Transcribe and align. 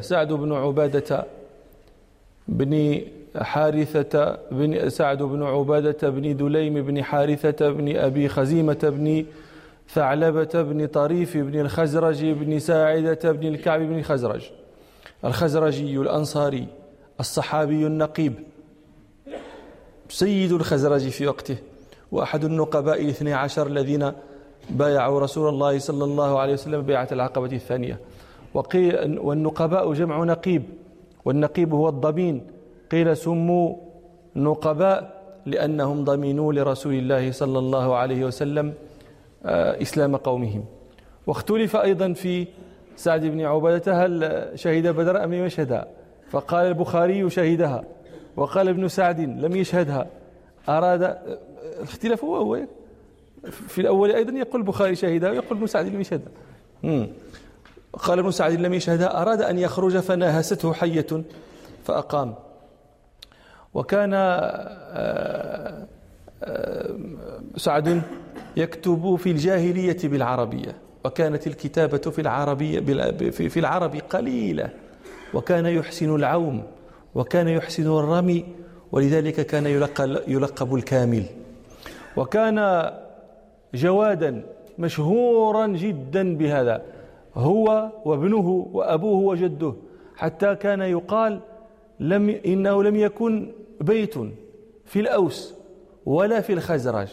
سعد 0.00 0.32
بن 0.32 0.52
عبادة 0.52 1.24
بن 2.48 3.00
حارثة 3.36 4.38
بن 4.50 4.88
سعد 4.88 5.22
بن 5.22 5.42
عبادة 5.42 6.08
بن 6.10 6.36
دليم 6.36 6.82
بن 6.82 7.02
حارثة 7.02 7.70
بن 7.70 7.96
أبي 7.96 8.28
خزيمة 8.28 8.78
بن 8.82 9.24
ثعلبة 9.88 10.62
بن 10.62 10.86
طريف 10.86 11.36
بن 11.36 11.60
الخزرج 11.60 12.24
بن 12.24 12.58
ساعدة 12.58 13.32
بن 13.32 13.46
الكعب 13.46 13.80
بن 13.80 13.98
الخزرج. 13.98 14.50
الخزرجي 15.24 15.96
الأنصاري 15.96 16.66
الصحابي 17.20 17.86
النقيب. 17.86 18.34
سيد 20.08 20.52
الخزرج 20.52 21.08
في 21.08 21.26
وقته 21.26 21.56
وأحد 22.12 22.44
النقباء 22.44 23.02
الاثني 23.02 23.34
عشر 23.34 23.66
الذين 23.66 24.12
بايعوا 24.70 25.20
رسول 25.20 25.48
الله 25.48 25.78
صلى 25.78 26.04
الله 26.04 26.38
عليه 26.38 26.52
وسلم 26.52 26.82
بيعة 26.82 27.08
العقبة 27.12 27.52
الثانية. 27.52 28.00
والنقباء 28.54 29.92
جمع 29.92 30.24
نقيب 30.24 30.62
والنقيب 31.24 31.74
هو 31.74 31.88
الضمين. 31.88 32.46
قيل 32.90 33.16
سموا 33.16 33.76
نقباء 34.36 35.18
لأنهم 35.46 36.04
ضمنوا 36.04 36.52
لرسول 36.52 36.94
الله 36.94 37.32
صلى 37.32 37.58
الله 37.58 37.96
عليه 37.96 38.24
وسلم 38.24 38.72
آه، 39.46 39.82
إسلام 39.82 40.16
قومهم. 40.16 40.64
واختلف 41.26 41.76
أيضا 41.76 42.12
في 42.12 42.46
سعد 42.96 43.26
بن 43.26 43.40
عبادة 43.40 44.04
هل 44.04 44.42
شهد 44.54 44.86
بدر 44.86 45.24
أم 45.24 45.34
لم 45.34 45.44
يشهدها 45.44 45.86
فقال 46.30 46.66
البخاري 46.66 47.30
شهدها. 47.30 47.84
وقال 48.36 48.68
ابن 48.68 48.88
سعد 48.88 49.20
لم 49.20 49.56
يشهدها. 49.56 50.06
أراد 50.68 51.18
الاختلاف 51.78 52.24
هو 52.24 52.36
هو 52.36 52.58
في 53.50 53.80
الأول 53.80 54.10
أيضا 54.10 54.32
يقول 54.32 54.60
البخاري 54.60 54.94
شهدها 54.94 55.30
ويقول 55.30 55.58
ابن 55.58 55.66
سعد 55.66 55.86
لم 55.86 56.00
يشهدها. 56.00 56.32
قال 57.92 58.18
ابن 58.18 58.30
سعد 58.30 58.52
لم 58.52 58.74
يشهدها 58.74 59.22
أراد 59.22 59.42
أن 59.42 59.58
يخرج 59.58 59.98
فناهسته 59.98 60.72
حية 60.72 61.06
فأقام. 61.84 62.34
وكان 63.74 64.10
آه، 64.14 65.86
آه، 66.44 66.96
سعد 67.56 68.02
يكتب 68.56 69.16
في 69.16 69.30
الجاهلية 69.30 69.98
بالعربية 70.04 70.76
وكانت 71.04 71.46
الكتابة 71.46 71.98
في 71.98 72.20
العربية 72.20 72.80
في 73.30 73.60
العرب 73.60 73.96
قليلة 73.96 74.70
وكان 75.34 75.66
يحسن 75.66 76.14
العوم 76.14 76.62
وكان 77.14 77.48
يحسن 77.48 77.86
الرمي 77.98 78.44
ولذلك 78.92 79.46
كان 79.46 79.66
يلقب 80.28 80.74
الكامل. 80.74 81.24
وكان 82.16 82.90
جوادا 83.74 84.42
مشهورا 84.78 85.66
جدا 85.66 86.36
بهذا. 86.36 86.82
هو 87.38 87.90
وابنه 88.04 88.68
وأبوه 88.72 89.18
وجده. 89.18 89.74
حتى 90.16 90.54
كان 90.54 90.80
يقال 90.80 91.40
لم 92.00 92.40
إنه 92.46 92.82
لم 92.82 92.96
يكن 92.96 93.52
بيت 93.80 94.14
في 94.84 95.00
الأوس 95.00 95.54
ولا 96.06 96.40
في 96.40 96.52
الخزرج. 96.52 97.08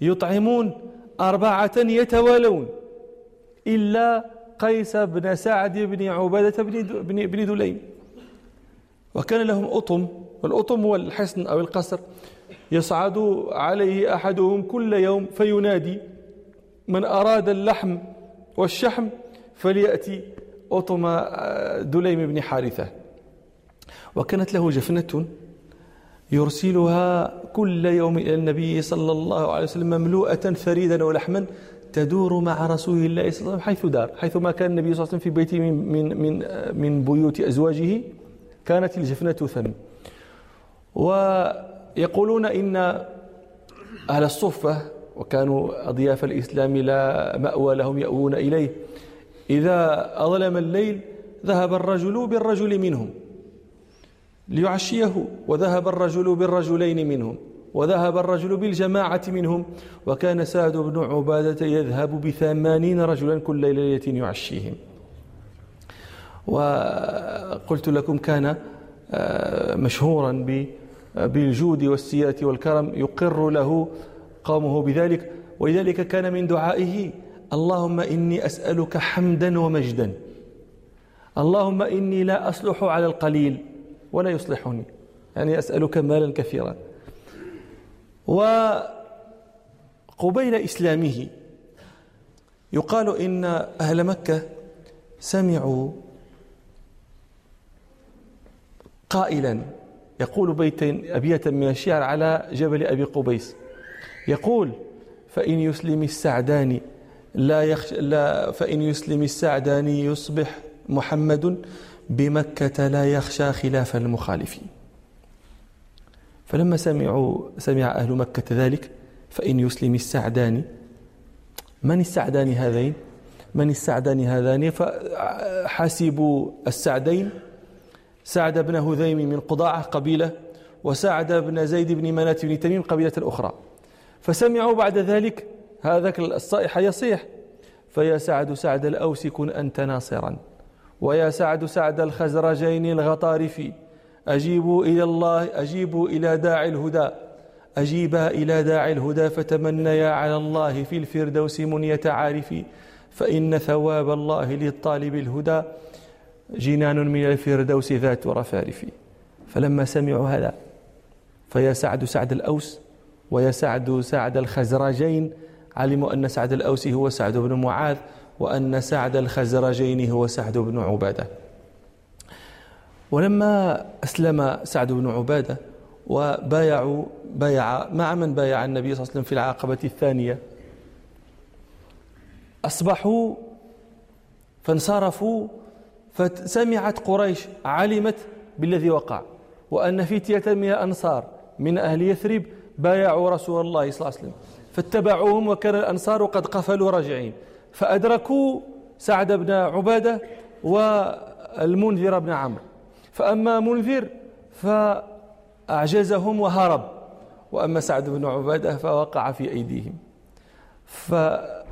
يطعمون 0.00 0.72
أربعة 1.20 1.72
يتوالون. 1.76 2.68
إلا 3.66 4.30
قيس 4.58 4.96
بن 4.96 5.34
سعد 5.34 5.78
بن 5.78 6.08
عبادة 6.08 6.62
بن, 6.62 7.26
بن 7.26 7.46
دليم 7.46 7.82
وكان 9.14 9.46
لهم 9.46 9.64
أطم 9.64 10.08
والأطم 10.42 10.84
هو 10.84 10.96
الحصن 10.96 11.46
أو 11.46 11.60
القصر. 11.60 11.98
يصعد 12.72 13.18
عليه 13.48 14.14
أحدهم 14.14 14.62
كل 14.62 14.92
يوم 14.92 15.26
فينادي 15.26 15.98
من 16.88 17.04
أراد 17.04 17.48
اللحم 17.48 17.98
والشحم. 18.56 19.08
فليأتي 19.54 20.20
أطم 20.72 21.06
آه، 21.06 21.82
دليم 21.82 22.26
بن 22.26 22.40
حارثة. 22.40 22.88
وكانت 24.16 24.54
له 24.54 24.70
جفنة 24.70 25.24
يرسلها 26.32 27.34
كل 27.52 27.86
يوم 27.86 28.18
إلى 28.18 28.34
النبي 28.34 28.82
صلى 28.82 29.12
الله 29.12 29.52
عليه 29.52 29.64
وسلم 29.64 29.86
مملوءة 29.86 30.34
ثريدا 30.34 31.04
ولحما 31.04 31.46
تدور 31.92 32.40
مع 32.40 32.66
رسول 32.66 33.06
الله 33.06 33.30
صلى 33.30 33.40
الله 33.40 33.52
عليه 33.52 33.60
وسلم 33.60 33.60
حيث 33.60 33.86
دار. 33.86 34.10
حيث 34.16 34.36
ما 34.36 34.50
كان 34.50 34.70
النبي 34.70 34.94
صلى 34.94 35.04
الله 35.04 35.08
عليه 35.14 35.18
وسلم 35.18 35.18
في 35.18 35.30
بيته 35.30 35.60
من 35.60 35.92
من 35.92 36.16
من, 36.22 36.44
من 36.80 37.04
بيوت 37.04 37.40
أزواجه 37.40 38.00
كانت 38.64 38.98
الجفنة 38.98 39.32
ثم. 39.32 39.70
ويقولون 40.94 42.46
إن 42.46 42.76
أهل 44.10 44.24
الصفة 44.24 44.82
وكانوا 45.16 45.88
أضياف 45.88 46.24
الإسلام 46.24 46.76
لا 46.76 47.38
مأوى 47.38 47.74
لهم 47.74 47.98
يأوون 47.98 48.34
إليه. 48.34 48.70
إذا 49.56 49.78
أظلم 50.16 50.56
الليل 50.56 51.00
ذهب 51.46 51.74
الرجل 51.74 52.26
بالرجل 52.26 52.78
منهم 52.78 53.10
ليعشيه 54.48 55.14
وذهب 55.48 55.88
الرجل 55.88 56.34
بالرجلين 56.34 57.08
منهم 57.08 57.36
وذهب 57.74 58.18
الرجل 58.18 58.56
بالجماعة 58.56 59.22
منهم 59.28 59.64
وكان 60.06 60.44
سعد 60.44 60.76
بن 60.76 60.96
عبادة 61.04 61.66
يذهب 61.66 62.20
بثمانين 62.20 63.00
رجلا 63.00 63.38
كل 63.40 63.74
ليلة 63.74 64.06
يعشيهم. 64.06 64.74
وقلت 66.46 67.88
لكم 67.88 68.18
كان 68.18 68.56
آه، 69.10 69.74
مشهورا 69.74 70.32
بالجود 71.16 71.84
والسيرة 71.84 72.36
والكرم 72.42 72.92
يقر 72.94 73.50
له 73.50 73.88
قومه 74.44 74.82
بذلك 74.82 75.32
ولذلك 75.60 76.08
كان 76.08 76.32
من 76.32 76.46
دعائه 76.46 77.10
اللهم 77.52 78.00
إني 78.00 78.46
أسألك 78.46 78.96
حمدا 78.96 79.60
ومجدا. 79.60 80.12
اللهم 81.38 81.82
إني 81.82 82.24
لا 82.24 82.48
أصلح 82.48 82.82
على 82.82 83.06
القليل 83.06 83.64
ولا 84.12 84.30
يصلحني. 84.30 84.84
يعني 85.36 85.58
أسألك 85.58 85.98
مالا 85.98 86.32
كثيرا. 86.32 86.76
وقبيل 88.26 88.94
إسلامه 90.54 91.26
يقال 92.72 93.20
إن 93.20 93.44
أهل 93.80 94.04
مكة 94.04 94.42
سمعوا 95.20 95.90
قائلا 99.10 99.60
يقول 100.20 100.54
بيتين 100.54 101.10
أبيتا 101.10 101.50
من 101.50 101.68
الشعر 101.68 102.02
على 102.02 102.48
جبل 102.52 102.86
أبي 102.86 103.04
قبيس 103.04 103.56
يقول 104.28 104.70
فإن 105.28 105.60
يسلم 105.60 106.02
السعداني 106.02 106.82
لا, 107.34 107.62
يخش 107.62 107.92
لا 107.92 108.50
فإن 108.50 108.82
يسلم 108.82 109.22
السعداني 109.22 110.04
يصبح 110.04 110.58
محمد 110.88 111.64
بمكة 112.10 112.88
لا 112.88 113.12
يخشى 113.12 113.52
خلاف 113.52 113.96
المخالفين. 113.96 114.66
فلما 116.46 116.76
سمعوا 116.76 117.48
سمع 117.58 117.90
أهل 117.90 118.12
مكة 118.12 118.42
ذلك 118.50 118.90
فإن 119.30 119.60
يسلم 119.60 119.94
السعداني 119.94 120.64
من 121.82 122.00
السعدان 122.00 122.52
هذين؟ 122.52 122.94
من 123.54 123.70
السعدان 123.70 124.20
هذان؟ 124.20 124.70
فحسبوا 124.70 126.50
السعدين 126.66 127.30
سعد 128.24 128.58
بن 128.58 128.76
هذيم 128.76 129.18
من 129.18 129.40
قضاعة 129.40 129.82
قبيلة 129.82 130.30
وسعد 130.84 131.32
بن 131.32 131.66
زيد 131.66 131.92
بن 131.92 132.14
مناة 132.14 132.36
بن 132.42 132.60
تميم 132.60 132.82
قبيلة 132.82 133.12
أخرى. 133.18 133.52
فسمعوا 134.20 134.74
بعد 134.74 134.98
ذلك 134.98 135.46
هذا 135.82 136.12
الصائح 136.18 136.78
يصيح 136.78 137.24
فيا 137.88 138.18
سعد 138.18 138.52
سعد 138.52 138.86
الأوس 138.86 139.26
كن 139.26 139.50
أنت 139.50 139.80
ناصرا. 139.80 140.36
ويا 141.00 141.30
سعد 141.30 141.64
سعد 141.64 142.00
الخزرجين 142.00 142.86
الغطارف. 142.86 143.62
أجيبوا 144.28 144.84
إلى 144.84 145.02
الله 145.02 145.48
أجيبوا 145.62 146.08
إلى 146.08 146.36
داعي 146.36 146.68
الهدى. 146.68 147.08
أجيبا 147.78 148.30
إلى 148.30 148.62
داعي 148.62 148.92
الهدى 148.92 149.30
فتمنيا 149.30 150.10
على 150.10 150.36
الله 150.36 150.82
في 150.82 150.96
الفردوس 150.96 151.60
منية 151.60 152.00
عارف. 152.06 152.54
فإن 153.10 153.58
ثواب 153.58 154.10
الله 154.10 154.54
للطالب 154.54 155.14
الهدى. 155.14 155.62
جنان 156.50 157.08
من 157.08 157.24
الفردوس 157.24 157.92
ذات 157.92 158.26
رفارف. 158.26 158.86
فلما 159.48 159.84
سمعوا 159.84 160.28
هذا 160.28 160.54
فيا 161.48 161.72
سعد 161.72 162.04
سعد 162.04 162.32
الأوس 162.32 162.80
ويا 163.30 163.50
سعد 163.50 164.00
سعد 164.00 164.36
الخزرجين 164.36 165.32
علموا 165.76 166.12
أن 166.12 166.28
سعد 166.28 166.52
الأوس 166.52 166.88
هو 166.88 167.08
سعد 167.08 167.36
بن 167.36 167.52
معاذ 167.52 167.96
وأن 168.40 168.80
سعد 168.80 169.16
الخزرجين 169.16 170.10
هو 170.10 170.26
سعد 170.26 170.58
بن 170.58 170.78
عبادة. 170.78 171.26
ولما 173.10 173.84
أسلم 174.04 174.58
سعد 174.64 174.92
بن 174.92 175.10
عبادة 175.10 175.56
وبايعوا 176.06 177.04
بايع 177.34 177.88
مع 177.88 178.14
من 178.14 178.34
بايع 178.34 178.64
النبي 178.64 178.94
صلى 178.94 179.02
الله 179.02 179.10
عليه 179.10 179.10
وسلم 179.10 179.22
في 179.22 179.32
العقبة 179.32 179.78
الثانية. 179.84 180.38
أصبحوا 182.64 183.34
فانصرفوا 184.62 185.48
فسمعت 186.12 186.98
قريش 186.98 187.48
علمت 187.64 188.16
بالذي 188.58 188.90
وقع. 188.90 189.22
وأن 189.70 190.04
فتية 190.04 190.54
من 190.54 190.68
الأنصار 190.68 191.24
من 191.58 191.78
أهل 191.78 192.02
يثرب 192.02 192.42
بايعوا 192.78 193.30
رسول 193.30 193.66
الله 193.66 193.90
صلى 193.90 194.08
الله 194.08 194.18
عليه 194.18 194.28
وسلم. 194.28 194.41
فاتبعوهم 194.72 195.48
وكان 195.48 195.74
الأنصار 195.74 196.24
قد 196.24 196.46
قفلوا 196.46 196.90
راجعين. 196.90 197.32
فأدركوا 197.72 198.60
سعد 198.98 199.32
بن 199.32 199.50
عبادة 199.50 200.20
والمنذر 200.64 202.18
بن 202.18 202.30
عمرو. 202.30 202.62
فأما 203.12 203.60
منذر 203.60 204.08
فأعجزهم 205.68 206.40
وهرب. 206.40 206.90
وأما 207.52 207.80
سعد 207.80 208.10
بن 208.10 208.24
عبادة 208.26 208.76
فوقع 208.76 209.32
في 209.32 209.50
أيديهم. 209.50 209.94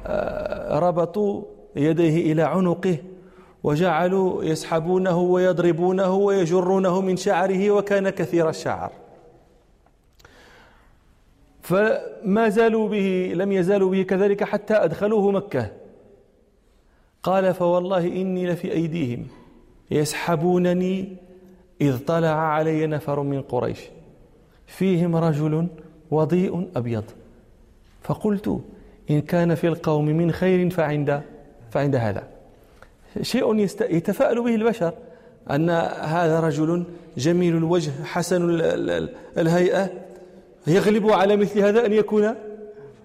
فربطوا 0.04 1.42
يديه 1.76 2.32
إلى 2.32 2.42
عنقه 2.42 2.96
وجعلوا 3.62 4.44
يسحبونه 4.44 5.18
ويضربونه 5.18 6.14
ويجرونه 6.14 7.00
من 7.00 7.16
شعره 7.16 7.70
وكان 7.70 8.10
كثير 8.10 8.48
الشعر. 8.48 8.90
فما 11.62 12.48
زالوا 12.48 12.88
به 12.88 13.32
لم 13.34 13.52
يزالوا 13.52 13.90
به 13.90 14.02
كذلك 14.02 14.44
حتى 14.44 14.74
أدخلوه 14.74 15.30
مكة. 15.30 15.70
قال 17.22 17.54
فوالله 17.54 18.06
إني 18.06 18.46
لفي 18.46 18.72
أيديهم 18.72 19.26
يسحبونني 19.90 21.16
إذ 21.80 21.98
طلع 21.98 22.28
علي 22.28 22.86
نفر 22.86 23.22
من 23.22 23.42
قريش. 23.42 23.80
فيهم 24.66 25.16
رجل 25.16 25.66
وضيء 26.10 26.68
أبيض. 26.76 27.04
فقلت 28.02 28.60
إن 29.10 29.20
كان 29.20 29.54
في 29.54 29.66
القوم 29.66 30.04
من 30.04 30.32
خير 30.32 30.70
فعند 30.70 31.22
فعند 31.70 31.96
هذا. 31.96 32.28
شيء 33.22 33.58
يتفاءل 33.80 34.42
به 34.42 34.54
البشر 34.54 34.92
أن 35.50 35.70
هذا 36.00 36.40
رجل 36.40 36.84
جميل 37.16 37.56
الوجه 37.56 37.90
حسن 38.04 38.60
الهيئة 39.38 39.90
يغلب 40.66 41.10
على 41.10 41.36
مثل 41.36 41.60
هذا 41.60 41.86
أن 41.86 41.92
يكون 41.92 42.34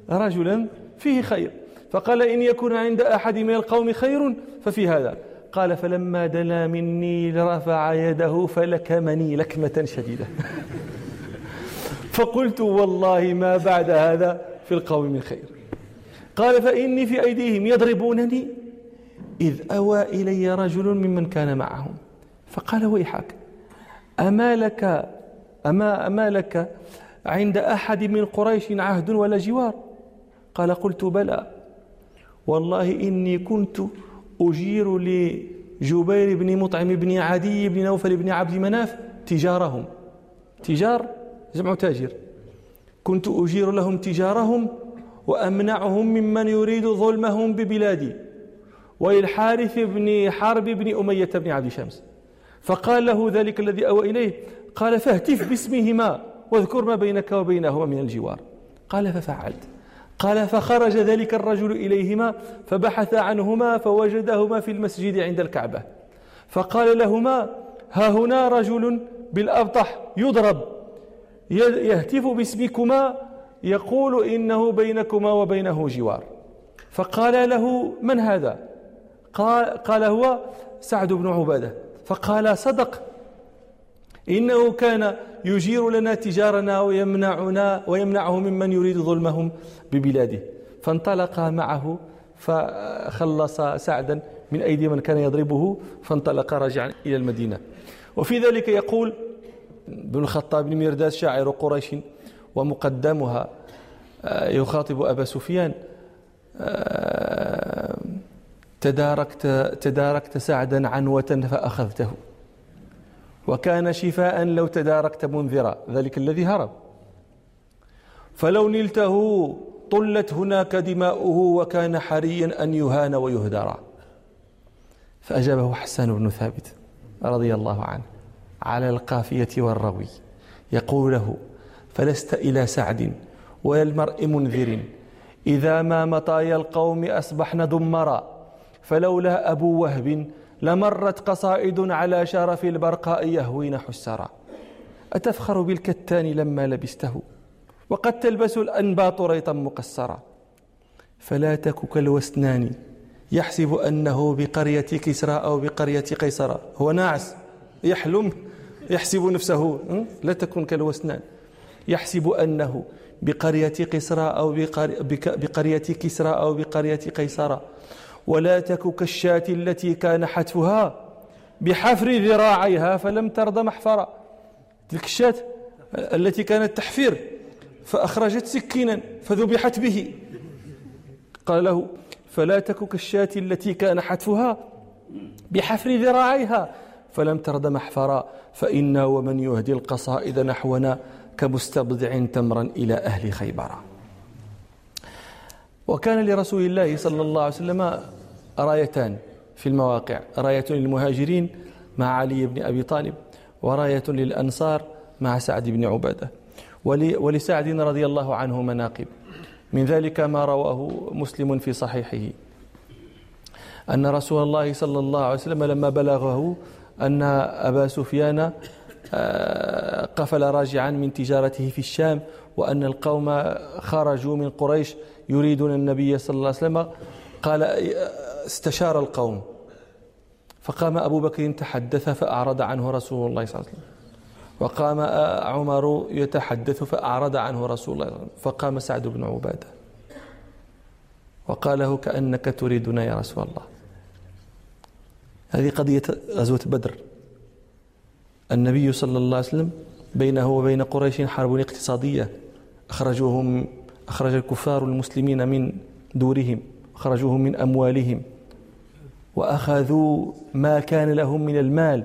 رجلا 0.09 0.67
فيه 0.97 1.21
خير. 1.21 1.51
فقال 1.91 2.21
إن 2.21 2.41
يكون 2.41 2.75
عند 2.75 3.01
أحد 3.01 3.37
من 3.37 3.55
القوم 3.55 3.93
خير 3.93 4.35
ففي 4.65 4.87
هذا. 4.87 5.17
قال 5.51 5.77
فلما 5.77 6.27
دنا 6.27 6.67
مني 6.67 7.41
رفع 7.41 7.93
يده 7.93 8.45
فلكمني 8.45 9.35
لكمة 9.35 9.83
شديدة. 9.85 10.25
فقلت 12.13 12.61
والله 12.61 13.33
ما 13.33 13.57
بعد 13.57 13.89
هذا 13.89 14.41
في 14.65 14.73
القوم 14.73 15.05
من 15.05 15.21
خير. 15.21 15.43
قال 16.35 16.61
فإني 16.61 17.05
في 17.05 17.23
أيديهم 17.23 17.65
يضربونني. 17.65 18.47
إذ 19.41 19.61
أوى 19.71 20.01
إلي 20.01 20.55
رجل 20.55 20.85
ممن 20.85 21.25
كان 21.25 21.57
معهم. 21.57 21.95
فقال 22.47 22.85
ويحك 22.85 23.35
أما 24.19 24.55
لك 24.55 25.09
أما, 25.65 26.07
أما 26.07 26.29
لك 26.29 26.69
عند 27.25 27.57
أحد 27.57 28.03
من 28.03 28.25
قريش 28.25 28.71
عهد 28.71 29.09
ولا 29.09 29.37
جوار؟ 29.37 29.73
قال 30.55 30.73
قلت 30.73 31.05
بلى. 31.05 31.51
والله 32.47 32.91
إني 32.91 33.39
كنت 33.39 33.77
أجير 34.41 34.97
لجبير 34.97 36.37
بن 36.37 36.57
مطعم 36.57 36.87
بن 36.87 37.17
عدي 37.17 37.69
بن 37.69 37.83
نوفل 37.83 38.17
بن 38.17 38.29
عبد 38.29 38.53
مناف 38.53 38.95
تجارهم. 39.25 39.85
تجار؟ 40.63 41.09
جمع 41.55 41.75
تاجر. 41.75 42.11
كنت 43.03 43.27
أجير 43.27 43.71
لهم 43.71 43.97
تجارهم 43.97 44.67
وأمنعهم 45.27 46.05
ممن 46.05 46.47
يريد 46.47 46.87
ظلمهم 46.87 47.53
ببلادي 47.53 48.15
وللحارث 48.99 49.79
بن 49.79 50.31
حرب 50.31 50.63
بن 50.63 50.95
أمية 50.95 51.29
بن 51.35 51.51
عبد 51.51 51.67
شمس. 51.67 52.03
فقال 52.61 53.05
له 53.05 53.29
ذلك 53.31 53.59
الذي 53.59 53.87
أوى 53.87 54.09
إليه 54.09 54.33
قال 54.75 54.99
فاهتف 54.99 55.49
باسمهما. 55.49 56.34
واذكر 56.51 56.85
ما 56.85 56.95
بينك 56.95 57.31
وبينهما 57.31 57.85
من 57.85 57.99
الجوار. 57.99 58.39
قال 58.89 59.13
ففعلت. 59.13 59.63
قال 60.19 60.47
فخرج 60.47 60.97
ذلك 60.97 61.33
الرجل 61.33 61.71
إليهما 61.71 62.33
فبحث 62.67 63.13
عنهما 63.13 63.77
فوجدهما 63.77 64.59
في 64.59 64.71
المسجد 64.71 65.19
عند 65.19 65.39
الكعبة. 65.39 65.81
فقال 66.49 66.97
لهما 66.97 67.49
ها 67.91 68.09
هنا 68.09 68.47
رجل 68.47 68.99
بالأبطح 69.33 69.99
يضرب 70.17 70.67
يهتف 71.51 72.27
باسمكما 72.27 73.17
يقول 73.63 74.27
إنه 74.29 74.71
بينكما 74.71 75.31
وبينه 75.31 75.87
جوار. 75.87 76.23
فقال 76.91 77.49
له 77.49 77.93
من 78.01 78.19
هذا؟ 78.19 78.59
قال, 79.33 79.65
قال 79.65 80.03
هو 80.03 80.39
سعد 80.81 81.13
بن 81.13 81.27
عبادة. 81.27 81.73
فقال 82.05 82.57
صدق 82.57 83.01
إنه 84.29 84.71
كان 84.71 85.15
يجير 85.45 85.89
لنا 85.89 86.15
تجارنا 86.15 86.81
ويمنعنا 86.81 87.83
ويمنعه 87.87 88.39
ممن 88.39 88.71
يريد 88.71 88.97
ظلمهم 88.97 89.51
ببلاده. 89.91 90.39
فانطلق 90.83 91.39
معه 91.39 91.97
فخلص 92.37 93.61
سعدا 93.61 94.19
من 94.51 94.61
أيدي 94.61 94.87
من 94.87 94.99
كان 94.99 95.17
يضربه 95.17 95.77
فانطلق 96.03 96.53
راجعا 96.53 96.91
إلى 97.05 97.15
المدينة. 97.15 97.59
وفي 98.15 98.39
ذلك 98.39 98.67
يقول 98.67 99.13
ابن 99.89 100.19
الخطاب 100.19 100.69
بن 100.69 100.85
مرداس 100.85 101.15
شاعر 101.15 101.49
قريش 101.49 101.95
ومقدمها 102.55 103.49
آه، 104.25 104.49
يخاطب 104.49 105.01
أبا 105.01 105.23
سفيان 105.23 105.71
آه، 106.59 107.95
تداركت 108.81 109.47
تداركت 109.81 110.37
سعدا 110.37 110.87
عنوة 110.87 111.47
فأخذته. 111.51 112.11
وكان 113.47 113.93
شفاء 113.93 114.43
لو 114.43 114.67
تداركت 114.67 115.25
منذرا 115.25 115.77
ذلك 115.89 116.17
الذي 116.17 116.45
هرب. 116.45 116.69
فلو 118.35 118.69
نلته 118.69 119.15
طلت 119.91 120.33
هناك 120.33 120.75
دماؤه 120.75 121.37
وكان 121.37 121.99
حريا 121.99 122.63
أن 122.63 122.73
يهان 122.73 123.15
ويهدر 123.15 123.75
فأجابه 125.21 125.73
حسان 125.73 126.15
بن 126.15 126.29
ثابت 126.29 126.75
رضي 127.23 127.53
الله 127.53 127.83
عنه 127.83 128.03
على 128.61 128.89
القافية 128.89 129.47
والروي 129.57 130.07
يقول 130.71 131.11
له 131.11 131.37
فلست 131.93 132.33
إلى 132.33 132.67
سعد 132.67 133.13
ولا 133.63 133.81
المرء 133.81 134.25
منذر 134.25 134.79
إذا 135.47 135.81
ما 135.81 136.05
مطايا 136.05 136.55
القوم 136.55 137.05
أصبحن 137.05 137.69
دمرا 137.69 138.47
فلولا 138.81 139.51
أبو 139.51 139.83
وهب 139.83 140.27
لمرت 140.61 141.29
قصائد 141.29 141.79
على 141.79 142.25
شرف 142.25 142.65
البرقاء 142.65 143.27
يهوين 143.27 143.77
حسرا 143.77 144.29
أتفخر 145.13 145.61
بالكتان 145.61 146.25
لما 146.25 146.67
لبسته 146.67 147.21
وقد 147.89 148.19
تلبس 148.19 148.57
الأنباط 148.57 149.21
ريطا 149.21 149.53
مقصرا. 149.53 150.19
فلا 151.19 151.55
تك 151.55 151.89
كالوسنان 151.89 152.71
يحسب 153.31 153.73
أنه 153.73 154.35
بقرية 154.35 154.81
كسرى 154.81 155.31
أو 155.31 155.59
بقرية 155.59 155.99
قيصر 155.99 156.57
هو 156.77 156.91
ناعس 156.91 157.35
يحلم 157.83 158.31
يحسب 158.89 159.23
نفسه 159.25 159.79
لا 160.23 160.33
تكن 160.33 160.65
كالوسنان. 160.65 161.19
يحسب 161.87 162.29
أنه 162.29 162.83
بقرية 163.21 163.73
قسرى 163.93 164.21
أو 164.21 164.55
بقرية 165.41 165.77
كسرى 165.77 166.29
أو 166.29 166.53
بقرية 166.53 166.95
قيصر 166.95 167.59
ولا 168.27 168.59
تك 168.59 168.95
كالشاة 168.95 169.43
التي 169.49 169.93
كان 169.93 170.25
حتفها 170.25 170.95
بحفر 171.61 172.11
ذراعيها 172.11 172.97
فلم 172.97 173.29
ترضى 173.29 173.61
محفرا. 173.61 174.13
تلك 174.89 175.03
الشاة 175.03 175.35
التي 175.95 176.43
كانت 176.43 176.77
تحفر 176.77 177.17
فأخرجت 177.85 178.45
سكينا 178.45 178.99
فذبحت 179.23 179.79
به. 179.79 180.13
قال 181.45 181.63
له 181.63 181.87
فلا 182.29 182.59
تك 182.59 182.87
كالشاة 182.87 183.29
التي 183.35 183.73
كان 183.73 184.01
حتفها 184.01 184.57
بحفر 185.51 185.95
ذراعيها 185.95 186.75
فلم 187.13 187.37
ترد 187.37 187.67
محفرا. 187.67 188.29
فإنا 188.53 189.05
ومن 189.05 189.39
يهدي 189.39 189.73
القصائد 189.73 190.39
نحونا 190.39 190.99
كمستبدع 191.37 192.25
تمرا 192.25 192.61
إلى 192.61 192.93
أهل 192.93 193.33
خيبر. 193.33 193.71
وكان 195.87 196.25
لرسول 196.25 196.65
الله 196.65 196.97
صلى 196.97 197.21
الله 197.21 197.41
عليه 197.41 197.55
وسلم 197.55 197.99
رايتان 198.59 199.17
في 199.55 199.69
المواقع. 199.69 200.19
راية 200.37 200.65
للمهاجرين 200.69 201.49
مع 201.97 202.07
علي 202.07 202.45
بن 202.45 202.61
أبي 202.61 202.83
طالب 202.83 203.13
وراية 203.61 204.03
للأنصار 204.07 204.81
مع 205.21 205.39
سعد 205.39 205.69
بن 205.69 205.85
عبادة. 205.85 206.29
ولسعد 206.85 207.67
رضي 207.67 208.05
الله 208.05 208.35
عنه 208.35 208.61
مناقب. 208.61 209.07
من 209.73 209.85
ذلك 209.85 210.19
ما 210.19 210.45
رواه 210.45 210.91
مسلم 211.11 211.59
في 211.59 211.73
صحيحه. 211.73 212.31
أن 213.89 214.05
رسول 214.05 214.43
الله 214.43 214.73
صلى 214.73 214.99
الله 214.99 215.23
عليه 215.23 215.33
وسلم 215.33 215.63
لما 215.63 215.89
بلغه 215.89 216.55
أن 217.01 217.21
أبا 217.21 217.87
سفيان 217.87 218.51
آه، 219.13 220.05
قفل 220.05 220.43
راجعا 220.43 220.91
من 220.91 221.13
تجارته 221.13 221.69
في 221.69 221.79
الشام 221.79 222.21
وأن 222.57 222.83
القوم 222.83 223.43
خرجوا 223.79 224.35
من 224.35 224.49
قريش 224.49 224.95
يريدون 225.29 225.73
النبي 225.73 226.17
صلى 226.17 226.35
الله 226.35 226.47
عليه 226.47 226.57
وسلم 226.57 226.87
قال 227.43 227.63
استشار 228.45 228.99
القوم 228.99 229.41
فقام 230.61 230.97
أبو 230.97 231.19
بكر 231.19 231.51
تحدث 231.51 232.09
فأعرض 232.09 232.61
عنه 232.61 232.91
رسول 232.91 233.29
الله 233.29 233.45
صلى 233.45 233.55
الله 233.55 233.69
عليه 233.69 233.77
وسلم. 233.77 233.95
وقام 234.59 234.99
عمر 235.55 236.07
يتحدث 236.09 236.83
فأعرض 236.83 237.35
عنه 237.35 237.65
رسول 237.65 238.01
الله 238.01 238.27
فقام 238.41 238.79
سعد 238.79 239.07
بن 239.07 239.23
عبادة. 239.23 239.67
وقال 241.47 241.79
له 241.79 241.97
كأنك 241.97 242.55
تريدنا 242.57 243.03
يا 243.03 243.15
رسول 243.15 243.43
الله. 243.43 243.61
هذه 245.49 245.69
قضية 245.69 246.01
غزوة 246.31 246.59
بدر. 246.65 246.97
النبي 248.51 248.91
صلى 248.91 249.17
الله 249.17 249.37
عليه 249.37 249.47
وسلم 249.47 249.69
بينه 250.15 250.47
وبين 250.57 250.81
قريش 250.81 251.21
حرب 251.21 251.59
اقتصادية. 251.59 252.29
أخرجوهم 252.89 253.67
أخرج 254.07 254.33
الكفار 254.33 254.83
المسلمين 254.83 255.47
من 255.47 255.77
دورهم 256.15 256.59
أخرجوهم 256.95 257.41
من 257.41 257.55
أموالهم. 257.55 258.21
وأخذوا 259.35 260.33
ما 260.53 260.79
كان 260.79 261.11
لهم 261.11 261.45
من 261.45 261.57
المال 261.57 262.03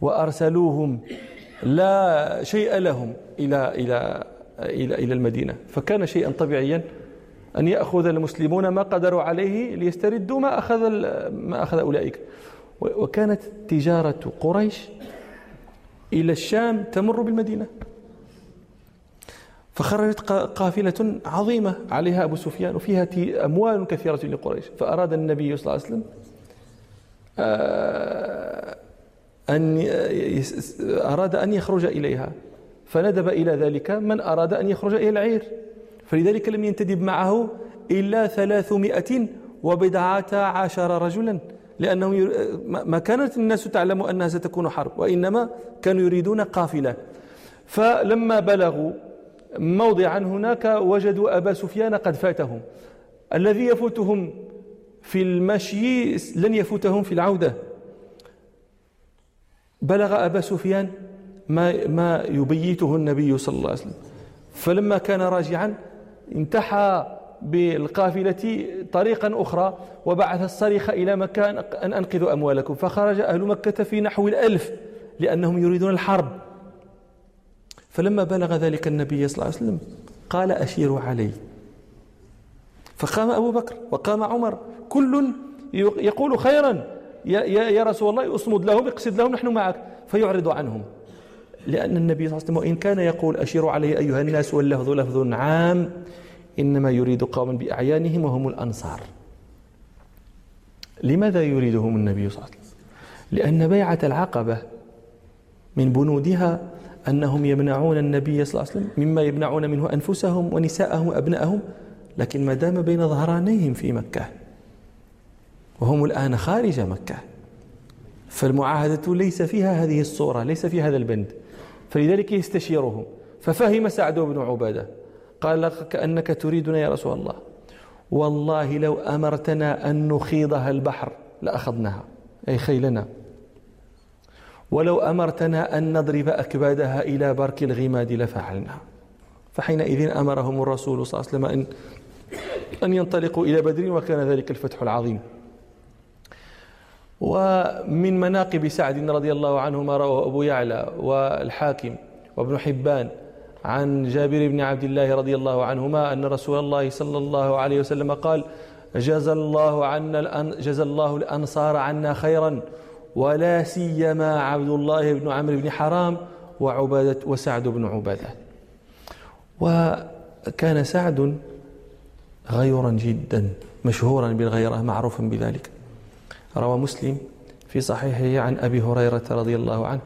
وأرسلوهم 0.00 1.00
لا 1.62 2.42
شيء 2.42 2.76
لهم 2.76 3.14
إلى 3.38 3.72
إلى 3.74 4.24
إلى 4.58 4.94
إلى 4.94 5.14
المدينة. 5.14 5.54
فكان 5.68 6.06
شيئا 6.06 6.30
طبيعيا 6.30 6.82
أن 7.58 7.68
يأخذ 7.68 8.06
المسلمون 8.06 8.68
ما 8.68 8.82
قدروا 8.82 9.22
عليه 9.22 9.74
ليستردوا 9.74 10.40
ما 10.40 10.58
أخذ 10.58 10.88
ما 11.30 11.62
أخذ 11.62 11.78
أولئك. 11.78 12.20
وكانت 12.80 13.42
تجارة 13.68 14.32
قريش 14.40 14.88
إلى 16.12 16.32
الشام 16.32 16.84
تمر 16.92 17.22
بالمدينة. 17.22 17.66
فخرجت 19.78 20.20
قافلة 20.32 21.20
عظيمة 21.26 21.74
عليها 21.90 22.24
أبو 22.24 22.36
سفيان 22.36 22.76
وفيها 22.76 23.08
أموال 23.44 23.86
كثيرة 23.86 24.20
لقريش. 24.26 24.64
فأراد 24.78 25.12
النبي 25.12 25.56
صلى 25.56 25.62
الله 25.62 25.72
عليه 25.72 25.94
وسلم 25.94 26.02
آه، 27.38 28.76
أن 29.50 29.86
أراد 30.82 31.36
أن 31.36 31.52
يخرج 31.52 31.84
إليها. 31.84 32.32
فندب 32.86 33.28
إلى 33.28 33.52
ذلك 33.52 33.90
من 33.90 34.20
أراد 34.20 34.54
أن 34.54 34.70
يخرج 34.70 34.94
إلى 34.94 35.08
العير. 35.08 35.42
فلذلك 36.06 36.48
لم 36.48 36.64
ينتدب 36.64 37.00
معه 37.02 37.48
إلا 37.90 38.26
ثلاثمائة 38.26 39.26
وبضعة 39.62 40.34
عشر 40.34 41.02
رجلا. 41.02 41.38
لأنه 41.78 42.30
ما 42.64 42.98
كانت 42.98 43.36
الناس 43.36 43.64
تعلم 43.64 44.02
أنها 44.02 44.28
ستكون 44.28 44.68
حرب 44.68 44.98
وإنما 44.98 45.48
كانوا 45.82 46.02
يريدون 46.02 46.40
قافلة. 46.40 46.94
فلما 47.66 48.40
بلغوا 48.40 48.92
موضعا 49.58 50.18
هناك 50.18 50.64
وجدوا 50.64 51.36
أبا 51.36 51.52
سفيان 51.52 51.94
قد 51.94 52.14
فاتهم. 52.14 52.60
الذي 53.34 53.66
يفوتهم 53.66 54.34
في 55.02 55.22
المشي 55.22 56.16
لن 56.36 56.54
يفوتهم 56.54 57.02
في 57.02 57.12
العودة. 57.12 57.54
بلغ 59.82 60.24
أبا 60.26 60.40
سفيان 60.40 60.90
ما, 61.48 61.86
ما 61.86 62.24
يبيته 62.28 62.96
النبي 62.96 63.38
صلى 63.38 63.56
الله 63.56 63.70
عليه 63.70 63.80
وسلم. 63.80 63.94
فلما 64.54 64.98
كان 64.98 65.22
راجعا 65.22 65.74
انتحى 66.34 67.18
بالقافلة 67.42 68.66
طريقا 68.92 69.42
أخرى 69.42 69.78
وبعث 70.06 70.42
الصريخ 70.42 70.90
إلى 70.90 71.16
مكان 71.16 71.58
أن 71.58 71.92
أنقذوا 71.92 72.32
أموالكم. 72.32 72.74
فخرج 72.74 73.20
أهل 73.20 73.40
مكة 73.40 73.84
في 73.84 74.00
نحو 74.00 74.28
الألف 74.28 74.72
لأنهم 75.20 75.62
يريدون 75.62 75.90
الحرب. 75.90 76.47
فلما 77.90 78.24
بلغ 78.24 78.56
ذلك 78.56 78.86
النبي 78.86 79.28
صلى 79.28 79.34
الله 79.34 79.44
عليه 79.44 79.56
وسلم 79.56 79.78
قال 80.30 80.52
أشيروا 80.52 81.00
علي. 81.00 81.30
فقام 82.96 83.30
أبو 83.30 83.50
بكر 83.50 83.76
وقام 83.90 84.22
عمر 84.22 84.58
كل 84.88 85.32
يقول 85.72 86.38
خيرا 86.38 86.84
يا, 87.24 87.40
يا 87.44 87.82
رسول 87.82 88.10
الله 88.10 88.34
أصمد 88.34 88.64
لهم 88.64 88.86
اقصد 88.86 89.20
لهم 89.20 89.32
نحن 89.32 89.48
معك. 89.48 89.84
فيعرض 90.08 90.48
عنهم. 90.48 90.82
لأن 91.66 91.96
النبي 91.96 92.28
صلى 92.28 92.36
الله 92.36 92.48
عليه 92.48 92.52
وسلم 92.52 92.56
وإن 92.56 92.76
كان 92.76 92.98
يقول 92.98 93.36
أشيروا 93.36 93.70
علي 93.70 93.98
أيها 93.98 94.20
الناس 94.20 94.54
واللفظ 94.54 94.90
لفظ 94.90 95.32
عام 95.32 95.90
إنما 96.58 96.90
يريد 96.90 97.24
قوما 97.24 97.52
بأعيانهم 97.52 98.24
وهم 98.24 98.48
الأنصار. 98.48 99.00
لماذا 101.02 101.42
يريدهم 101.42 101.96
النبي 101.96 102.28
صلى 102.30 102.38
الله 102.38 102.48
عليه 102.50 102.60
وسلم؟ 102.60 102.78
لأن 103.32 103.68
بيعة 103.68 103.98
العقبة 104.02 104.58
من 105.76 105.92
بنودها 105.92 106.60
أنهم 107.08 107.44
يمنعون 107.44 107.98
النبي 107.98 108.44
صلى 108.44 108.60
الله 108.60 108.72
عليه 108.72 108.80
وسلم 108.80 109.04
مما 109.04 109.22
يمنعون 109.22 109.70
منه 109.70 109.92
أنفسهم 109.92 110.54
ونساءهم 110.54 111.08
وأبنائهم 111.08 111.60
لكن 112.18 112.46
ما 112.46 112.54
دام 112.54 112.82
بين 112.82 113.08
ظهرانيهم 113.08 113.74
في 113.74 113.92
مكة 113.92 114.26
وهم 115.80 116.04
الآن 116.04 116.36
خارج 116.36 116.80
مكة 116.80 117.16
فالمعاهدة 118.28 119.14
ليس 119.14 119.42
فيها 119.42 119.84
هذه 119.84 120.00
الصورة 120.00 120.42
ليس 120.42 120.66
في 120.66 120.82
هذا 120.82 120.96
البند. 120.96 121.32
فلذلك 121.90 122.32
يستشيرهم. 122.32 123.04
ففهم 123.40 123.88
سعد 123.88 124.18
بن 124.18 124.38
عبادة 124.38 124.86
قال 125.40 125.68
كأنك 125.68 126.26
تريدنا 126.42 126.78
يا 126.78 126.88
رسول 126.88 127.18
الله. 127.18 127.34
والله 128.10 128.78
لو 128.78 128.94
أمرتنا 128.94 129.90
أن 129.90 130.08
نخيضها 130.08 130.70
البحر 130.70 131.12
لأخذناها. 131.42 132.04
أي 132.48 132.58
خيلنا. 132.58 133.06
ولو 134.70 134.98
أمرتنا 134.98 135.78
أن 135.78 135.98
نضرب 135.98 136.28
أكبادها 136.28 137.02
إلى 137.02 137.34
برك 137.34 137.62
الغماد 137.62 138.12
لفعلنا. 138.12 138.74
فحينئذ 139.52 140.10
أمرهم 140.16 140.62
الرسول 140.62 141.06
صلى 141.06 141.20
الله 141.20 141.28
عليه 141.28 141.38
وسلم 141.38 141.44
أن 141.44 141.66
أن 142.84 142.94
ينطلقوا 142.94 143.44
إلى 143.46 143.62
بدر 143.62 143.92
وكان 143.92 144.28
ذلك 144.28 144.50
الفتح 144.50 144.82
العظيم. 144.82 145.20
ومن 147.20 148.20
مناقب 148.20 148.68
سعد 148.68 149.10
رضي 149.10 149.32
الله 149.32 149.60
عنه 149.60 149.82
ما 149.82 149.96
رواه 149.96 150.26
أبو 150.26 150.42
يعلى 150.42 150.92
والحاكم 150.98 151.96
وابن 152.36 152.58
حبان 152.58 153.08
عن 153.64 154.08
جابر 154.08 154.48
بن 154.48 154.60
عبد 154.60 154.84
الله 154.84 155.14
رضي 155.14 155.34
الله 155.34 155.64
عنهما 155.64 156.12
أن 156.12 156.24
رسول 156.24 156.58
الله 156.58 156.90
صلى 156.90 157.18
الله 157.18 157.56
عليه 157.56 157.80
وسلم 157.80 158.12
قال 158.14 158.44
جزى 158.96 159.32
الله 159.32 159.86
عنا 159.86 160.42
جزى 160.42 160.82
الله 160.82 161.16
الأنصار 161.16 161.76
عنا 161.76 162.14
خيرا 162.14 162.60
ولا 163.18 163.62
سيما 163.62 164.30
عبد 164.40 164.68
الله 164.68 165.12
بن 165.12 165.26
عمرو 165.30 165.56
بن 165.56 165.70
حرام 165.70 166.14
وعبادة 166.60 167.18
وسعد 167.26 167.68
بن 167.68 167.84
عبادة. 167.84 168.28
وكان 169.60 170.84
سعد 170.84 171.18
غيرا 172.50 172.90
جدا 172.90 173.40
مشهورا 173.84 174.28
بالغيرة 174.32 174.82
معروفا 174.82 175.22
بذلك. 175.24 175.70
روى 176.56 176.78
مسلم 176.78 177.18
في 177.68 177.80
صحيحه 177.80 178.44
عن 178.46 178.56
أبي 178.58 178.80
هريرة 178.80 179.22
رضي 179.30 179.56
الله 179.56 179.86
عنه 179.86 180.00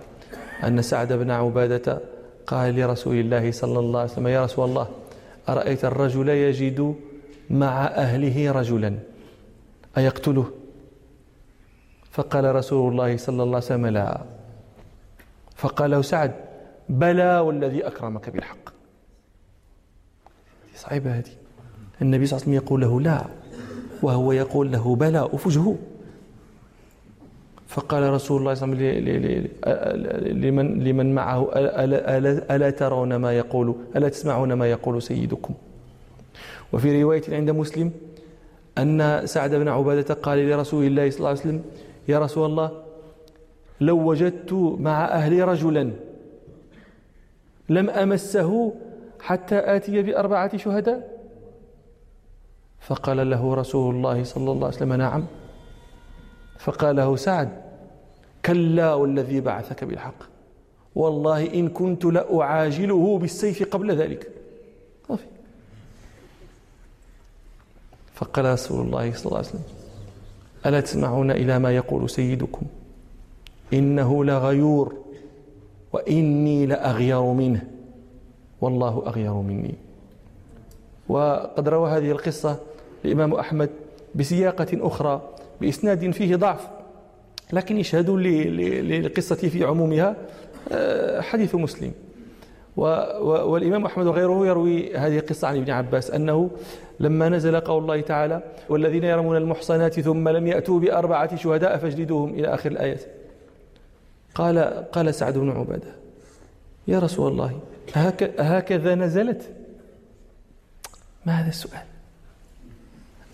أن 0.64 0.82
سعد 0.82 1.12
بن 1.12 1.30
عبادة 1.30 2.00
قال 2.46 2.76
لرسول 2.76 3.16
الله 3.20 3.52
صلى 3.52 3.78
الله 3.78 4.00
عليه 4.00 4.12
وسلم 4.12 4.26
يا 4.28 4.44
رسول 4.44 4.64
الله 4.68 4.88
أرأيت 5.48 5.84
الرجل 5.84 6.28
يجد 6.28 6.94
مع 7.50 7.86
أهله 7.86 8.52
رجلا؟ 8.52 8.98
أيقتله؟ 9.98 10.61
فقال 12.12 12.54
رسول 12.54 12.92
الله 12.92 13.16
صلى 13.16 13.42
الله 13.42 13.56
عليه 13.56 13.66
وسلم 13.66 13.86
لا. 13.86 14.20
فقال 15.56 15.90
له 15.90 16.02
سعد 16.02 16.32
بلى 16.88 17.38
والذي 17.38 17.86
أكرمك 17.86 18.30
بالحق. 18.30 18.64
صعبة 20.74 21.18
هذه. 21.18 21.34
النبي 22.02 22.26
صلى 22.26 22.36
الله 22.36 22.48
عليه 22.48 22.52
وسلم 22.52 22.54
يقول 22.54 22.80
له 22.80 23.00
لا 23.00 23.24
وهو 24.02 24.32
يقول 24.32 24.72
له 24.72 24.96
بلى 24.96 25.28
أفجه. 25.32 25.74
فقال 27.68 28.02
رسول 28.12 28.40
الله 28.40 28.54
صلى 28.54 28.72
الله 28.72 28.84
عليه 28.84 29.40
وسلم 29.40 30.42
لمن, 30.42 30.84
لمن 30.84 31.14
معه 31.14 31.50
ألا 32.54 32.70
ترون 32.70 33.16
ما 33.16 33.32
يقول 33.32 33.74
ألا 33.96 34.08
تسمعون 34.08 34.52
ما 34.52 34.66
يقول 34.70 35.02
سيدكم. 35.02 35.54
وفي 36.72 37.02
رواية 37.02 37.22
عند 37.28 37.50
مسلم 37.50 37.92
أن 38.78 39.26
سعد 39.26 39.54
بن 39.54 39.68
عبادة 39.68 40.14
قال 40.14 40.48
لرسول 40.48 40.84
الله 40.84 41.10
صلى 41.10 41.18
الله 41.18 41.28
عليه 41.28 41.40
وسلم 41.40 41.62
يا 42.08 42.18
رسول 42.18 42.50
الله 42.50 42.82
لو 43.80 43.98
وجدت 44.08 44.52
مع 44.78 45.04
أهلي 45.04 45.42
رجلا 45.42 45.90
لم 47.68 47.90
أمسه 47.90 48.74
حتى 49.20 49.76
آتي 49.76 50.02
بأربعة 50.02 50.56
شهداء؟ 50.56 51.22
فقال 52.80 53.30
له 53.30 53.54
رسول 53.54 53.94
الله 53.94 54.24
صلى 54.24 54.52
الله 54.52 54.66
عليه 54.66 54.76
وسلم 54.76 54.92
نعم. 54.92 55.26
فقال 56.58 56.96
له 56.96 57.16
سعد 57.16 57.62
كلا 58.44 58.94
والذي 58.94 59.40
بعثك 59.40 59.84
بالحق. 59.84 60.22
والله 60.94 61.54
إن 61.54 61.68
كنت 61.68 62.04
لأعاجله 62.04 63.18
بالسيف 63.18 63.62
قبل 63.62 63.96
ذلك. 63.96 64.30
فقال 68.14 68.44
رسول 68.44 68.86
الله 68.86 69.12
صلى 69.12 69.26
الله 69.26 69.38
عليه 69.38 69.48
وسلم 69.48 69.81
ألا 70.66 70.80
تسمعون 70.80 71.30
إلى 71.30 71.58
ما 71.58 71.76
يقول 71.76 72.10
سيدكم؟ 72.10 72.62
إنه 73.72 74.24
لغيور 74.24 74.96
وإني 75.92 76.66
لأغير 76.66 77.22
منه. 77.22 77.62
والله 78.60 79.02
أغير 79.06 79.32
مني. 79.34 79.74
وقد 81.08 81.68
روى 81.68 81.90
هذه 81.90 82.10
القصة 82.10 82.58
الإمام 83.04 83.34
أحمد 83.34 83.70
بسياقة 84.14 84.66
أخرى 84.72 85.22
بإسناد 85.60 86.10
فيه 86.10 86.36
ضعف 86.36 86.68
لكن 87.52 87.78
يشهد 87.78 88.10
للقصة 88.10 89.34
في 89.34 89.64
عمومها 89.64 90.16
آه، 90.72 91.20
حديث 91.20 91.54
مسلم. 91.54 91.92
والإمام 92.76 93.84
أحمد 93.84 94.06
وغيره 94.06 94.46
يروي 94.46 94.96
هذه 94.96 95.18
القصة 95.18 95.48
عن 95.48 95.56
ابن 95.56 95.70
عباس 95.70 96.10
أنه 96.10 96.50
لما 97.00 97.28
نزل 97.28 97.60
قول 97.60 97.82
الله 97.82 98.00
تعالى 98.00 98.42
والذين 98.68 99.04
يرمون 99.04 99.36
المحصنات 99.36 100.00
ثم 100.00 100.28
لم 100.28 100.46
يأتوا 100.46 100.80
بأربعة 100.80 101.36
شهداء 101.36 101.78
فاجلدوهم 101.78 102.34
إلى 102.34 102.54
آخر 102.54 102.70
الآية. 102.70 102.98
قال 104.34 104.58
قال 104.92 105.14
سعد 105.14 105.38
بن 105.38 105.50
عبادة 105.50 105.94
يا 106.88 106.98
رسول 106.98 107.32
الله 107.32 107.60
هكذا 108.38 108.94
نزلت؟ 108.94 109.50
ما 111.26 111.32
هذا 111.32 111.48
السؤال؟ 111.48 111.82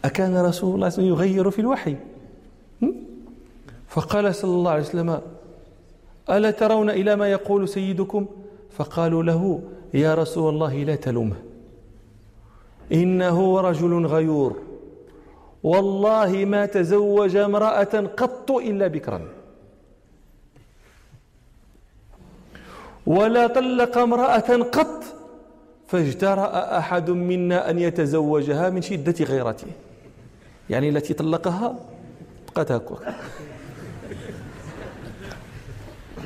أكان 0.05 0.37
رسول 0.37 0.45
الله 0.45 0.49
صلى 0.51 0.75
الله 0.75 0.87
عليه 0.87 0.87
وسلم 0.87 1.07
يغير 1.07 1.51
في 1.51 1.59
الوحي؟ 1.59 1.97
فقال 3.89 4.35
صلى 4.35 4.51
الله 4.51 4.71
عليه 4.71 4.83
وسلم 4.83 5.21
ألا 6.31 6.51
ترون 6.51 6.91
إلى 6.91 7.17
ما 7.17 7.29
يقول 7.29 7.69
سيدكم؟ 7.69 8.27
فقالوا 8.79 9.23
له 9.23 9.63
يا 9.95 10.15
رسول 10.15 10.55
الله 10.55 10.75
لا 10.85 10.95
تلومه. 10.95 11.37
إنه 12.93 13.61
رجل 13.61 14.07
غيور. 14.07 14.63
والله 15.63 16.45
ما 16.45 16.67
تزوج 16.67 17.37
امرأة 17.37 18.11
قط 18.17 18.51
إلا 18.51 18.87
بكرا. 18.87 19.29
ولا 23.07 23.47
طلق 23.47 23.99
امرأة 23.99 24.63
قط. 24.63 25.05
فاجترأ 25.87 26.79
أحد 26.79 27.11
منا 27.11 27.71
أن 27.71 27.79
يتزوجها 27.79 28.71
من 28.71 28.83
شدة 28.83 29.25
غيرته. 29.25 29.67
يعني 30.71 30.89
التي 30.89 31.15
طلقها 31.15 31.77
هكذا 32.49 32.83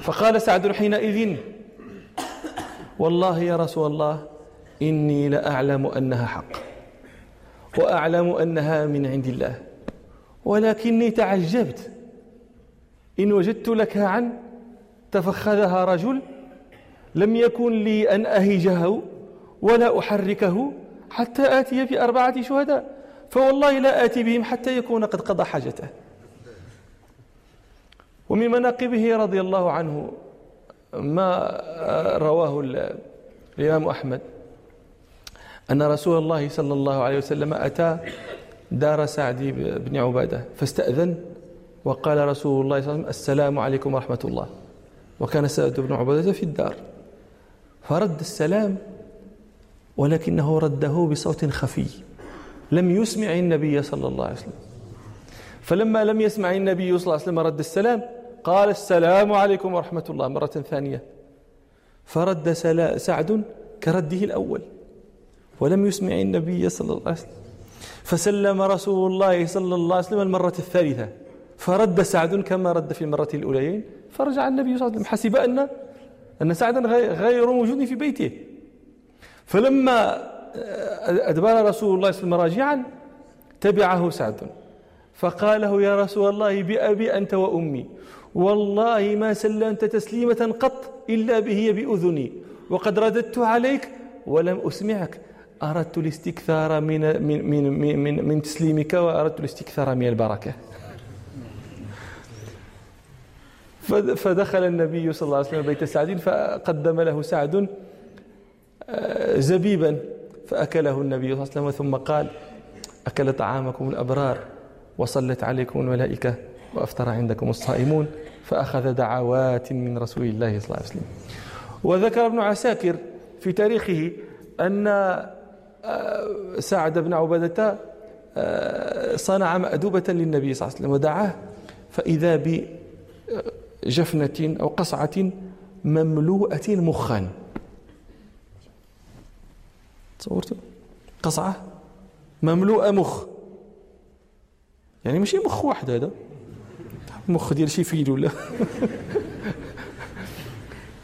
فقال 0.02 0.42
سعد 0.42 0.72
حينئذ 0.72 1.36
والله 3.02 3.38
يا 3.42 3.56
رسول 3.56 3.86
الله 3.90 4.26
إني 4.82 5.28
لأعلم 5.28 5.86
أنها 5.86 6.26
حق 6.26 6.52
وأعلم 7.78 8.30
أنها 8.30 8.86
من 8.86 9.06
عند 9.06 9.26
الله 9.26 9.62
ولكني 10.44 11.10
تعجبت. 11.10 11.90
إن 13.20 13.32
وجدت 13.32 13.68
لك 13.68 13.96
عن 13.96 14.32
تفخذها 15.12 15.84
رجل 15.84 16.22
لم 17.14 17.36
يكن 17.36 17.84
لي 17.84 18.14
أن 18.14 18.26
أهجه 18.26 19.00
ولا 19.62 19.98
أحركه 19.98 20.72
حتى 21.10 21.60
آتي 21.60 21.84
بأربعة 21.84 22.42
شهداء 22.42 22.82
فوالله 23.30 23.78
لا 23.78 24.04
آتي 24.04 24.22
بهم 24.22 24.44
حتى 24.44 24.78
يكون 24.78 25.04
قد 25.04 25.20
قضى 25.20 25.44
حاجته. 25.44 25.88
ومن 28.28 28.50
مناقبه 28.50 29.16
رضي 29.16 29.40
الله 29.40 29.70
عنه 29.70 30.12
ما 30.94 31.60
رواه 32.16 32.60
الإمام 33.58 33.88
أحمد. 33.88 34.20
أن 35.70 35.82
رسول 35.82 36.18
الله 36.18 36.48
صلى 36.48 36.72
الله 36.72 37.02
عليه 37.02 37.18
وسلم 37.18 37.54
أتى 37.54 37.98
دار 38.70 39.06
سعد 39.06 39.42
بن 39.86 39.96
عبادة 39.96 40.44
فاستأذن 40.56 41.16
وقال 41.84 42.28
رسول 42.28 42.64
الله 42.64 42.80
صلى 42.80 42.84
الله 42.84 42.92
عليه 42.92 43.00
وسلم 43.00 43.08
السلام 43.08 43.58
عليكم 43.58 43.94
ورحمة 43.94 44.18
الله. 44.24 44.46
وكان 45.20 45.48
سعد 45.48 45.80
بن 45.80 45.92
عبادة 45.92 46.32
في 46.32 46.42
الدار. 46.42 46.74
فرد 47.82 48.20
السلام 48.20 48.76
ولكنه 49.96 50.58
رده 50.58 51.08
بصوت 51.10 51.44
خفي. 51.44 51.86
لم 52.72 52.90
يسمع 52.90 53.32
النبي 53.32 53.82
صلى 53.82 54.06
الله 54.08 54.24
عليه 54.24 54.36
وسلم. 54.36 54.52
فلما 55.62 56.04
لم 56.04 56.20
يسمع 56.20 56.52
النبي 56.52 56.98
صلى 56.98 57.02
الله 57.02 57.12
عليه 57.12 57.22
وسلم 57.22 57.38
رد 57.38 57.58
السلام 57.58 58.02
قال 58.44 58.68
السلام 58.68 59.32
عليكم 59.32 59.74
ورحمة 59.74 60.04
الله 60.10 60.28
مرة 60.28 60.46
ثانية. 60.46 61.02
فرد 62.04 62.52
سعد 62.96 63.42
كرده 63.82 64.16
الأول 64.16 64.62
ولم 65.60 65.86
يسمع 65.86 66.20
النبي 66.20 66.68
صلى 66.68 66.90
الله 66.92 67.02
عليه 67.06 67.12
وسلم. 67.12 67.42
فسلم 68.04 68.62
رسول 68.62 69.12
الله 69.12 69.46
صلى 69.46 69.74
الله 69.74 69.96
عليه 69.96 70.06
وسلم 70.06 70.20
المرة 70.20 70.54
الثالثة. 70.58 71.08
فرد 71.58 72.02
سعد 72.02 72.34
كما 72.34 72.72
رد 72.72 72.92
في 72.92 73.02
المرة 73.02 73.28
الأوليين. 73.34 73.84
فرجع 74.10 74.48
النبي 74.48 74.78
صلى 74.78 74.86
الله 74.86 74.98
عليه 74.98 75.00
وسلم. 75.00 75.04
حسب 75.04 75.36
أن 75.36 75.68
أن 76.42 76.54
سعدا 76.54 76.80
غير 77.14 77.46
موجود 77.46 77.84
في 77.84 77.94
بيته. 77.94 78.30
فلما 79.46 80.28
أدبر 81.30 81.64
رسول 81.64 81.94
الله 81.96 82.10
صلى 82.10 82.24
الله 82.24 82.42
عليه 82.42 82.52
وسلم 82.52 82.64
راجعا 82.64 82.82
تبعه 83.60 84.10
سعد. 84.10 84.40
فقال 85.14 85.60
له 85.60 85.82
يا 85.82 86.02
رسول 86.02 86.28
الله 86.28 86.62
بأبي 86.62 87.12
أنت 87.12 87.34
وأمي. 87.34 87.86
والله 88.34 89.16
ما 89.16 89.34
سلمت 89.34 89.84
تسليمة 89.84 90.54
قط 90.60 91.04
إلا 91.10 91.40
به 91.40 91.72
بأذني. 91.76 92.32
وقد 92.70 92.98
رددت 92.98 93.38
عليك 93.38 93.88
ولم 94.26 94.60
أسمعك. 94.66 95.20
أردت 95.62 95.98
الاستكثار 95.98 96.80
من 96.80 97.22
من 97.22 97.70
من 97.80 97.98
من, 97.98 98.24
من 98.24 98.42
تسليمك 98.42 98.92
وأردت 98.94 99.40
الاستكثار 99.40 99.94
من 99.94 100.08
البركة. 100.08 100.52
فدخل 104.16 104.64
النبي 104.64 105.12
صلى 105.12 105.26
الله 105.26 105.36
عليه 105.36 105.48
وسلم 105.48 105.62
بيت 105.62 105.84
سعد 105.84 106.16
فقدم 106.16 107.00
له 107.00 107.22
سعد 107.22 107.68
آه، 108.88 109.40
زبيبا 109.40 109.98
فأكله 110.48 111.00
النبي 111.00 111.26
صلى 111.26 111.42
الله 111.42 111.50
عليه 111.56 111.66
وسلم 111.66 111.70
ثم 111.70 111.96
قال 111.96 112.26
أكل 113.06 113.32
طعامكم 113.32 113.88
الأبرار 113.88 114.38
وصلت 114.98 115.44
عليكم 115.44 115.80
الملائكة. 115.80 116.34
وأفطر 116.74 117.08
عندكم 117.08 117.50
الصائمون 117.50 118.06
فأخذ 118.44 118.92
دعوات 118.92 119.72
من 119.72 119.98
رسول 119.98 120.24
الله 120.24 120.58
صلى 120.58 120.66
الله 120.66 120.76
عليه 120.76 120.86
وسلم. 120.86 121.04
وذكر 121.84 122.26
ابن 122.26 122.38
عساكر 122.38 122.96
في 123.40 123.52
تاريخه 123.52 124.12
أن 124.60 124.86
آه، 125.84 126.58
سعد 126.58 126.98
بن 126.98 127.12
عبادة 127.12 127.78
آه، 128.36 129.16
صنع 129.16 129.58
مأدوبة 129.58 130.04
للنبي 130.08 130.54
صلى 130.54 130.66
الله 130.66 130.76
عليه 130.76 130.84
وسلم 130.86 130.90
ودعاه 130.90 131.34
فإذا 131.90 132.42
بجفنة 133.84 134.56
أو 134.60 134.68
قصعة 134.68 135.30
مملوءة 135.84 136.62
مخا. 136.68 137.28
تصورتوا؟ 140.18 140.56
قصعة 141.22 141.62
مملوءة 142.42 142.90
مخ. 142.90 143.24
يعني 145.04 145.18
ماشي 145.18 145.38
مخ 145.38 145.64
واحد 145.64 145.90
هذا. 145.90 146.10
مخ 147.28 147.52
ديال 147.52 147.70
شي 147.70 147.84
فيل 147.84 148.10
ولا؟ 148.10 148.30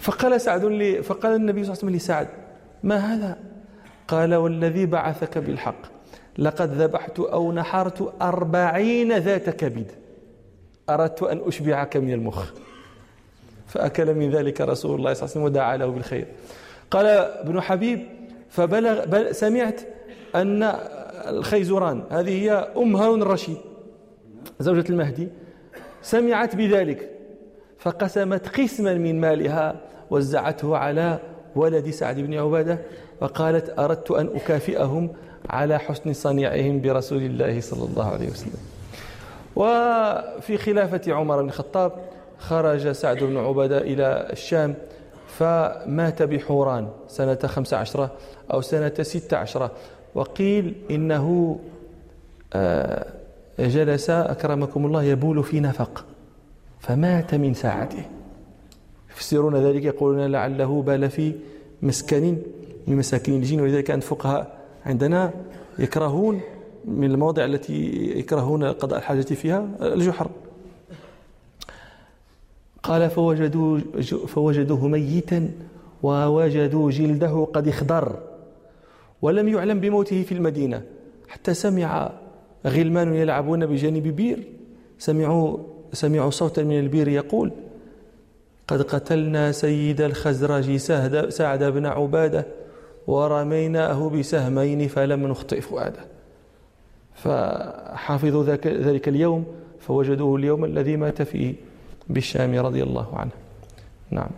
فقال 0.00 0.40
سعد 0.40 0.64
لي 0.64 1.02
فقال 1.02 1.34
النبي 1.34 1.64
صلى 1.64 1.72
الله 1.72 1.82
عليه 1.82 1.86
وسلم 1.86 1.90
لسعد 1.90 2.28
ما 2.82 2.96
هذا؟ 2.96 3.38
قال 4.08 4.34
والذي 4.34 4.86
بعثك 4.86 5.38
بالحق 5.38 5.82
لقد 6.38 6.82
ذبحت 6.82 7.20
أو 7.20 7.52
نحرت 7.52 8.14
أربعين 8.22 9.18
ذات 9.18 9.50
كبد 9.50 9.90
أردت 10.90 11.22
أن 11.22 11.40
أشبعك 11.46 11.96
من 11.96 12.12
المخ. 12.12 12.50
فأكل 13.66 14.14
من 14.14 14.30
ذلك 14.30 14.60
رسول 14.60 14.98
الله 14.98 15.12
صلى 15.12 15.22
الله 15.22 15.30
عليه 15.30 15.40
وسلم 15.40 15.42
ودعا 15.42 15.76
له 15.76 15.86
بالخير. 15.86 16.26
قال 16.90 17.06
ابن 17.06 17.60
حبيب 17.60 18.06
فبلغ 18.50 19.04
بل 19.04 19.34
سمعت 19.34 19.80
أن 20.34 20.62
الخيزران 21.28 22.04
هذه 22.10 22.42
هي 22.42 22.52
أم 22.76 22.96
هارون 22.96 23.22
الرشيد 23.22 23.56
زوجة 24.60 24.84
المهدي 24.90 25.28
سمعت 26.02 26.56
بذلك 26.56 27.10
فقسمت 27.78 28.60
قسما 28.60 28.94
من 28.94 29.20
مالها 29.20 29.76
وزعته 30.10 30.76
على 30.76 31.18
ولد 31.56 31.90
سعد 31.90 32.20
بن 32.20 32.34
عبادة 32.34 32.78
وقالت 33.20 33.78
أردت 33.78 34.10
أن 34.10 34.30
أكافئهم 34.36 35.10
على 35.50 35.78
حسن 35.78 36.12
صنيعهم 36.12 36.80
برسول 36.80 37.22
الله 37.22 37.60
صلى 37.60 37.84
الله 37.84 38.06
عليه 38.12 38.30
وسلم. 38.30 38.60
وفي 39.56 40.56
خلافة 40.58 41.12
عمر 41.12 41.42
بن 41.42 41.48
الخطاب 41.48 41.92
خرج 42.38 42.92
سعد 42.92 43.16
بن 43.24 43.36
عبادة 43.36 43.78
إلى 43.78 44.28
الشام 44.32 44.74
فمات 45.28 46.22
بحوران 46.22 46.88
سنة 47.08 47.38
خمس 47.46 47.74
عشرة 47.74 48.10
أو 48.52 48.60
سنة 48.60 48.92
ست 49.02 49.34
عشرة 49.34 49.70
وقيل 50.14 50.74
إنه 50.90 51.58
آه، 52.52 53.06
جلس 53.58 54.10
أكرمكم 54.10 54.86
الله 54.86 55.02
يبول 55.02 55.44
في 55.44 55.60
نفق 55.60 56.04
فمات 56.80 57.34
من 57.34 57.54
ساعته. 57.54 58.04
يفسرون 59.10 59.56
ذلك 59.56 59.84
يقولون 59.84 60.26
لعله 60.26 60.82
بال 60.82 61.10
في 61.10 61.32
مسكن 61.82 62.36
من 62.86 62.96
مساكن 62.96 63.32
الجن 63.32 63.60
ولذلك 63.60 63.84
كان 63.84 63.96
الفقهاء 63.96 64.58
عندنا 64.86 65.32
يكرهون 65.78 66.40
من 66.84 67.10
المواضع 67.10 67.44
التي 67.44 67.90
يكرهون 68.18 68.64
قضاء 68.64 68.98
الحاجة 68.98 69.22
فيها 69.22 69.68
الجحر. 69.80 70.30
قال 72.82 73.10
فوجدوا 73.10 73.78
فوجدوه 74.26 74.88
ميتا 74.88 75.50
ووجدوا 76.02 76.90
جلده 76.90 77.48
قد 77.52 77.68
اخضر 77.68 78.18
ولم 79.22 79.48
يعلم 79.48 79.80
بموته 79.80 80.22
في 80.22 80.32
المدينة 80.32 80.82
حتى 81.28 81.54
سمع 81.54 82.10
غلمان 82.66 83.14
يلعبون 83.14 83.66
بجانب 83.66 84.08
بير. 84.08 84.38
سمعوا 84.98 85.58
سمعوا 85.92 86.30
صوتا 86.30 86.62
من 86.62 86.78
البير 86.78 87.08
يقول 87.08 87.52
قد 88.68 88.82
قتلنا 88.82 89.52
سيد 89.52 90.00
الخزرج 90.00 90.76
سعد 91.28 91.64
بن 91.64 91.86
عبادة 91.86 92.46
ورميناه 93.06 94.10
بسهمين 94.10 94.88
فلم 94.88 95.26
نخطئ 95.26 95.60
فؤاده. 95.60 96.00
فحافظوا 97.14 98.44
ذلك 98.64 99.08
اليوم 99.08 99.44
فوجدوه 99.80 100.36
اليوم 100.36 100.64
الذي 100.64 100.96
مات 100.96 101.22
فيه 101.22 101.54
بالشام 102.08 102.54
رضي 102.54 102.82
الله 102.82 103.18
عنه. 103.18 103.30
نعم. 104.10 104.30